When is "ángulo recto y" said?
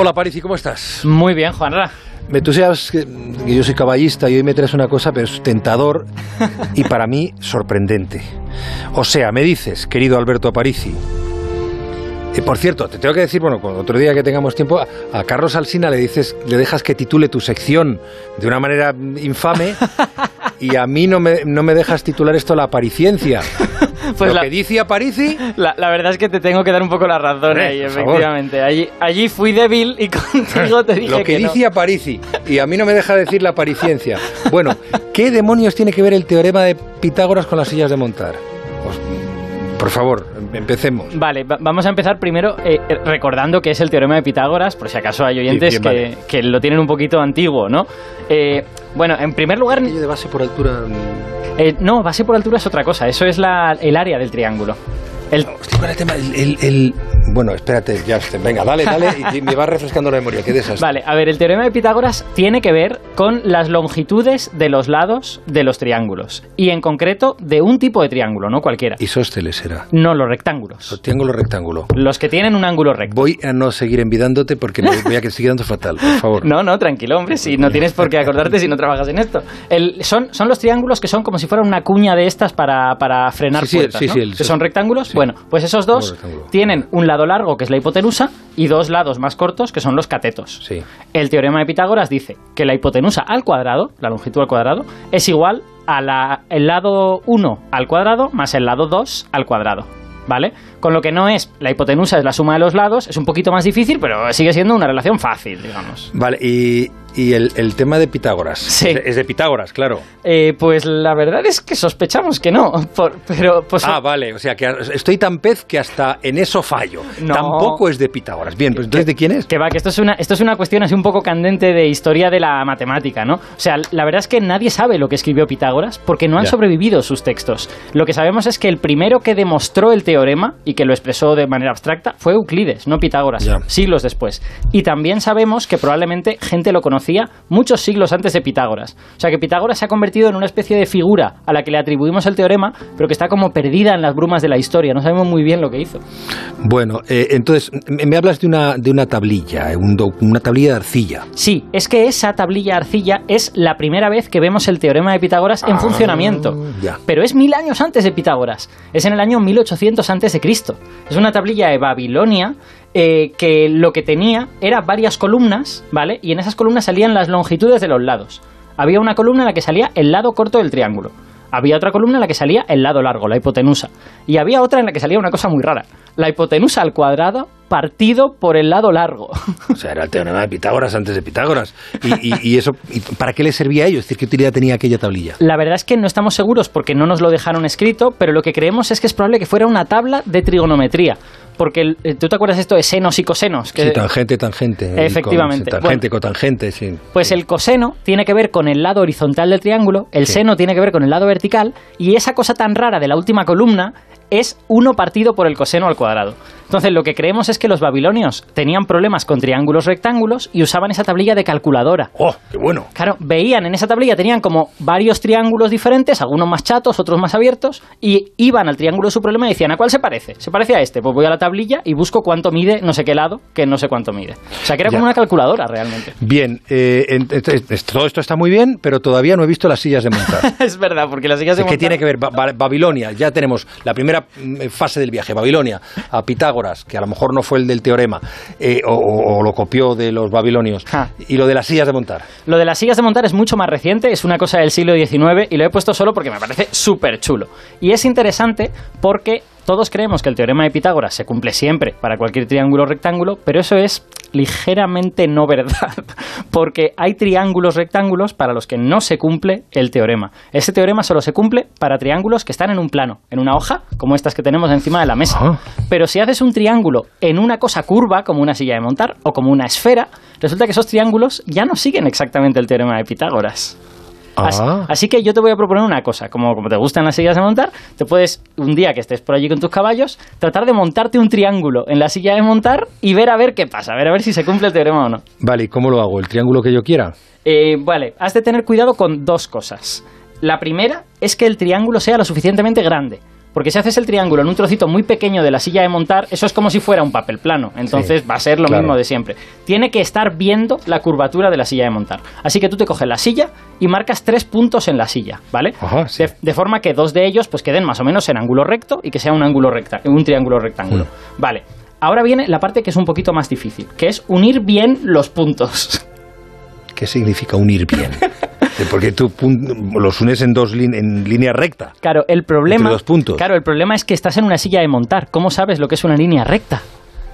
308.36-309.10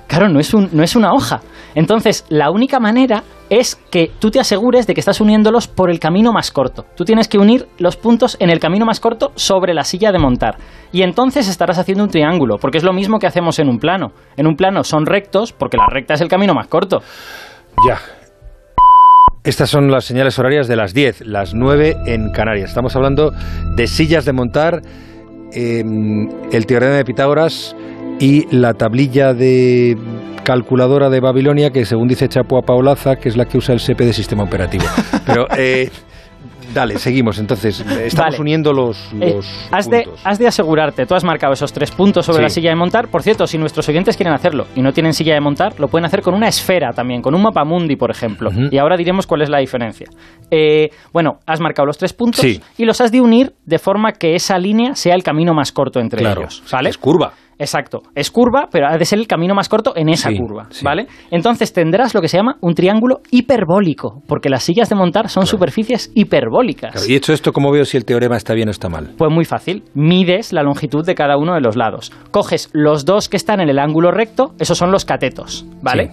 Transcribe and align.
Claro, 0.06 0.28
no 0.28 0.38
es, 0.38 0.52
un, 0.52 0.68
no 0.72 0.82
es 0.82 0.96
una 0.96 1.12
hoja. 1.12 1.40
Entonces, 1.74 2.24
la 2.28 2.50
única 2.50 2.78
manera 2.78 3.24
es 3.50 3.76
que 3.90 4.10
tú 4.18 4.30
te 4.30 4.38
asegures 4.38 4.86
de 4.86 4.94
que 4.94 5.00
estás 5.00 5.20
uniéndolos 5.20 5.66
por 5.66 5.90
el 5.90 5.98
camino 5.98 6.32
más 6.32 6.50
corto. 6.50 6.84
Tú 6.94 7.04
tienes 7.04 7.26
que 7.26 7.38
unir 7.38 7.66
los 7.78 7.96
puntos 7.96 8.36
en 8.38 8.50
el 8.50 8.60
camino 8.60 8.84
más 8.84 9.00
corto 9.00 9.32
sobre 9.34 9.74
la 9.74 9.82
silla 9.82 10.12
de 10.12 10.18
montar. 10.18 10.56
Y 10.92 11.02
entonces 11.02 11.48
estarás 11.48 11.78
haciendo 11.78 12.04
un 12.04 12.10
triángulo, 12.10 12.58
porque 12.58 12.78
es 12.78 12.84
lo 12.84 12.92
mismo 12.92 13.18
que 13.18 13.26
hacemos 13.26 13.58
en 13.58 13.68
un 13.68 13.78
plano. 13.78 14.12
En 14.36 14.46
un 14.46 14.56
plano 14.56 14.84
son 14.84 15.06
rectos, 15.06 15.52
porque 15.52 15.78
la 15.78 15.86
recta 15.90 16.14
es 16.14 16.20
el 16.20 16.28
camino 16.28 16.54
más 16.54 16.68
corto. 16.68 17.02
Ya. 17.88 17.98
Estas 19.44 19.68
son 19.68 19.90
las 19.90 20.06
señales 20.06 20.38
horarias 20.38 20.68
de 20.68 20.76
las 20.76 20.94
10, 20.94 21.26
las 21.26 21.52
9 21.52 21.98
en 22.06 22.30
Canarias. 22.30 22.70
Estamos 22.70 22.96
hablando 22.96 23.34
de 23.76 23.86
sillas 23.86 24.24
de 24.24 24.32
montar, 24.32 24.80
em, 25.52 26.30
el 26.50 26.64
teorema 26.64 26.94
de 26.94 27.04
Pitágoras 27.04 27.76
y 28.18 28.46
la 28.56 28.72
tablilla 28.72 29.34
de 29.34 29.98
calculadora 30.44 31.10
de 31.10 31.20
Babilonia 31.20 31.70
que 31.70 31.84
según 31.84 32.08
dice 32.08 32.26
Chapua 32.26 32.62
Paolaza, 32.62 33.16
que 33.16 33.28
es 33.28 33.36
la 33.36 33.44
que 33.44 33.58
usa 33.58 33.74
el 33.74 33.80
SEPE 33.80 34.06
de 34.06 34.12
sistema 34.14 34.44
operativo. 34.44 34.84
Pero 35.26 35.46
eh, 35.58 35.90
dale, 36.72 36.98
seguimos. 36.98 37.38
Entonces, 37.38 37.80
estamos 37.80 38.14
Vale. 38.32 38.40
uniendo 38.40 38.72
los, 38.72 39.12
Eh, 39.20 39.34
los 39.34 39.68
has, 39.70 39.90
de, 39.90 40.08
has 40.24 40.38
de 40.38 40.46
asegurarte, 40.46 41.06
tú 41.06 41.14
has 41.14 41.24
marcado 41.24 41.52
esos 41.52 41.72
tres 41.72 41.90
puntos 41.90 42.24
sobre 42.26 42.38
Sí. 42.38 42.42
la 42.44 42.48
silla 42.48 42.70
de 42.70 42.76
montar. 42.76 43.08
Por 43.08 43.22
cierto, 43.22 43.46
si 43.46 43.58
nuestros 43.58 43.88
oyentes 43.88 44.16
quieren 44.16 44.34
hacerlo 44.34 44.66
y 44.74 44.82
no 44.82 44.92
tienen 44.92 45.12
silla 45.12 45.34
de 45.34 45.40
montar, 45.40 45.78
lo 45.78 45.88
pueden 45.88 46.04
hacer 46.06 46.22
con 46.22 46.34
una 46.34 46.48
esfera 46.48 46.92
también, 46.92 47.20
con 47.22 47.34
un 47.34 47.42
mapamundi, 47.42 47.96
por 47.96 48.10
ejemplo. 48.10 48.50
Y 48.70 48.78
ahora 48.78 48.96
diremos 48.96 49.26
cuál 49.26 49.42
es 49.42 49.48
la 49.50 49.58
diferencia. 49.58 50.06
Eh, 50.50 50.90
bueno, 51.12 51.38
has 51.46 51.60
marcado 51.60 51.86
los 51.86 51.98
tres 51.98 52.12
puntos 52.12 52.40
Sí. 52.40 52.60
y 52.78 52.84
los 52.84 53.00
has 53.00 53.10
de 53.12 53.20
unir 53.20 53.52
de 53.64 53.78
forma 53.78 54.12
que 54.12 54.34
esa 54.34 54.58
línea 54.58 54.94
sea 54.94 55.14
el 55.14 55.22
camino 55.22 55.54
más 55.54 55.72
corto 55.72 56.00
entre 56.00 56.20
Claro, 56.20 56.42
ellos. 56.42 56.62
¿vale? 56.70 56.90
es 56.90 56.98
curva. 56.98 57.32
Exacto. 57.58 58.02
Es 58.14 58.30
curva, 58.30 58.68
pero 58.70 58.88
ha 58.88 58.96
de 58.98 59.04
ser 59.04 59.18
el 59.18 59.26
camino 59.26 59.54
más 59.54 59.68
corto 59.68 59.92
en 59.96 60.08
esa 60.08 60.30
Sí, 60.30 60.36
curva, 60.36 60.66
sí. 60.70 60.84
¿vale? 60.84 61.06
Entonces 61.30 61.72
tendrás 61.72 62.14
lo 62.14 62.20
que 62.20 62.28
se 62.28 62.36
llama 62.36 62.56
un 62.60 62.74
triángulo 62.74 63.20
hiperbólico, 63.30 64.22
porque 64.26 64.48
las 64.48 64.62
sillas 64.64 64.88
de 64.88 64.96
montar 64.96 65.28
son 65.28 65.46
superficies 65.46 66.10
hiperbólicas. 66.14 66.92
Claro, 66.92 67.06
y 67.08 67.14
hecho 67.14 67.32
esto, 67.32 67.52
¿cómo 67.52 67.70
veo 67.70 67.84
si 67.84 67.96
el 67.96 68.04
teorema 68.04 68.36
está 68.36 68.54
bien 68.54 68.68
o 68.68 68.70
está 68.70 68.88
mal? 68.88 69.10
Pues 69.16 69.32
muy 69.32 69.44
fácil. 69.44 69.84
Mides 69.94 70.52
la 70.52 70.62
longitud 70.62 71.04
de 71.04 71.14
cada 71.14 71.36
uno 71.36 71.54
de 71.54 71.60
los 71.60 71.76
lados. 71.76 72.12
Coges 72.30 72.70
los 72.72 73.04
dos 73.04 73.28
que 73.28 73.36
están 73.36 73.60
en 73.60 73.68
el 73.68 73.78
ángulo 73.78 74.10
recto, 74.10 74.54
esos 74.58 74.76
son 74.78 74.90
los 74.90 75.04
catetos, 75.04 75.66
¿vale? 75.82 76.10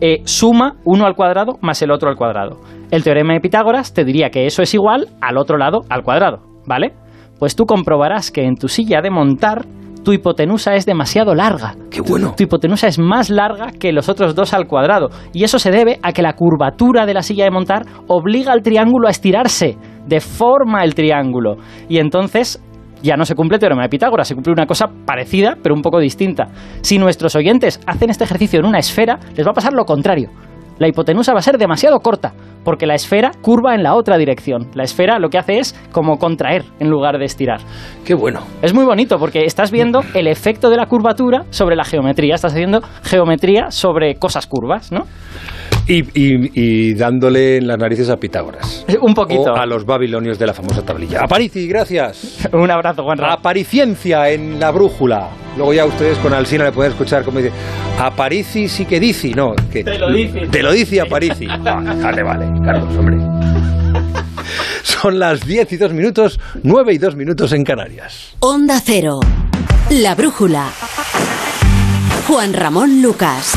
Eh, 0.00 0.22
suma 0.24 0.76
uno 0.84 1.06
al 1.06 1.14
cuadrado 1.14 1.58
más 1.60 1.80
el 1.82 1.90
otro 1.90 2.08
al 2.08 2.16
cuadrado. 2.16 2.60
El 2.90 3.04
teorema 3.04 3.32
de 3.32 3.40
Pitágoras 3.40 3.94
te 3.94 4.04
diría 4.04 4.30
que 4.30 4.46
eso 4.46 4.62
es 4.62 4.74
igual 4.74 5.08
al 5.20 5.38
otro 5.38 5.56
lado 5.56 5.84
al 5.88 6.02
cuadrado, 6.02 6.40
¿vale? 6.66 6.92
Pues 7.38 7.56
tú 7.56 7.64
comprobarás 7.64 8.30
que 8.30 8.42
en 8.44 8.56
tu 8.56 8.68
silla 8.68 9.00
de 9.02 9.10
montar 9.10 9.66
tu 10.04 10.12
hipotenusa 10.12 10.74
es 10.74 10.86
demasiado 10.86 11.34
larga. 11.34 11.74
¡Qué 11.90 12.00
bueno! 12.00 12.34
Tu 12.36 12.44
hipotenusa 12.44 12.86
es 12.86 12.98
más 12.98 13.30
larga 13.30 13.72
que 13.72 13.92
los 13.92 14.08
otros 14.08 14.34
dos 14.34 14.54
al 14.54 14.66
cuadrado. 14.66 15.08
Y 15.32 15.44
eso 15.44 15.58
se 15.58 15.70
debe 15.70 15.98
a 16.02 16.12
que 16.12 16.22
la 16.22 16.34
curvatura 16.34 17.06
de 17.06 17.14
la 17.14 17.22
silla 17.22 17.44
de 17.44 17.50
montar 17.50 17.84
obliga 18.06 18.52
al 18.52 18.62
triángulo 18.62 19.08
a 19.08 19.10
estirarse, 19.10 19.76
deforma 20.06 20.84
el 20.84 20.94
triángulo. 20.94 21.56
Y 21.88 21.98
entonces 21.98 22.62
ya 23.02 23.16
no 23.16 23.24
se 23.24 23.34
cumple 23.34 23.56
el 23.56 23.60
teorema 23.60 23.82
de 23.82 23.88
Pitágoras, 23.88 24.28
se 24.28 24.34
cumple 24.34 24.52
una 24.52 24.66
cosa 24.66 24.86
parecida, 25.04 25.56
pero 25.62 25.74
un 25.74 25.82
poco 25.82 25.98
distinta. 25.98 26.48
Si 26.80 26.98
nuestros 26.98 27.34
oyentes 27.34 27.80
hacen 27.86 28.10
este 28.10 28.24
ejercicio 28.24 28.60
en 28.60 28.66
una 28.66 28.78
esfera, 28.78 29.18
les 29.36 29.46
va 29.46 29.50
a 29.50 29.54
pasar 29.54 29.72
lo 29.72 29.84
contrario. 29.84 30.30
La 30.78 30.88
hipotenusa 30.88 31.32
va 31.32 31.38
a 31.38 31.42
ser 31.42 31.56
demasiado 31.56 32.00
corta, 32.00 32.32
porque 32.64 32.86
la 32.86 32.94
esfera 32.94 33.30
curva 33.42 33.74
en 33.74 33.82
la 33.82 33.94
otra 33.94 34.18
dirección. 34.18 34.70
La 34.74 34.82
esfera 34.82 35.18
lo 35.18 35.28
que 35.28 35.38
hace 35.38 35.58
es 35.58 35.72
como 35.92 36.18
contraer 36.18 36.64
en 36.80 36.90
lugar 36.90 37.18
de 37.18 37.24
estirar. 37.24 37.60
¡Qué 38.04 38.14
bueno! 38.14 38.40
Es 38.60 38.74
muy 38.74 38.84
bonito 38.84 39.18
porque 39.18 39.44
estás 39.44 39.70
viendo 39.70 40.00
el 40.14 40.26
efecto 40.26 40.70
de 40.70 40.76
la 40.76 40.86
curvatura 40.86 41.44
sobre 41.50 41.76
la 41.76 41.84
geometría. 41.84 42.34
Estás 42.34 42.52
haciendo 42.52 42.82
geometría 43.02 43.70
sobre 43.70 44.16
cosas 44.16 44.46
curvas, 44.46 44.90
¿no? 44.90 45.04
Y, 45.86 46.00
y- 46.18 46.50
y 46.54 46.94
dándole 46.94 47.58
en 47.58 47.66
las 47.66 47.76
narices 47.78 48.08
a 48.08 48.16
Pitágoras. 48.16 48.86
Un 49.02 49.12
poquito. 49.14 49.52
O 49.52 49.56
a 49.56 49.66
los 49.66 49.84
babilonios 49.84 50.38
de 50.38 50.46
la 50.46 50.54
famosa 50.54 50.82
tablilla. 50.82 51.20
Aparici, 51.22 51.66
gracias. 51.68 52.48
Un 52.52 52.70
abrazo, 52.70 53.02
Juanra. 53.02 53.32
Apariciencia 53.34 54.30
en 54.30 54.58
la 54.58 54.70
brújula. 54.70 55.28
Luego 55.56 55.74
ya 55.74 55.84
ustedes 55.84 56.18
con 56.18 56.32
Alsina 56.32 56.64
le 56.64 56.72
pueden 56.72 56.92
escuchar 56.92 57.22
como 57.24 57.38
dice, 57.38 57.52
Aparici 58.00 58.66
sí 58.68 58.86
que 58.86 58.98
dice, 58.98 59.30
no, 59.36 59.52
que 59.70 59.84
Te 59.84 59.98
lo 59.98 60.10
dice. 60.12 60.40
Te 60.50 60.62
lo 60.62 60.72
dice 60.72 61.00
Aparici. 61.00 61.46
Ah, 61.48 61.80
vale, 62.02 62.22
vale, 62.22 62.46
Carlos, 62.64 62.96
hombre. 62.96 63.16
Son 64.82 65.18
las 65.18 65.46
10 65.46 65.72
y 65.72 65.76
2 65.76 65.92
minutos, 65.92 66.40
9 66.62 66.92
y 66.94 66.98
2 66.98 67.14
minutos 67.16 67.52
en 67.52 67.62
Canarias. 67.62 68.36
Onda 68.40 68.80
Cero. 68.84 69.20
La 69.90 70.14
brújula. 70.14 70.70
Juan 72.26 72.54
Ramón 72.54 73.02
Lucas. 73.02 73.54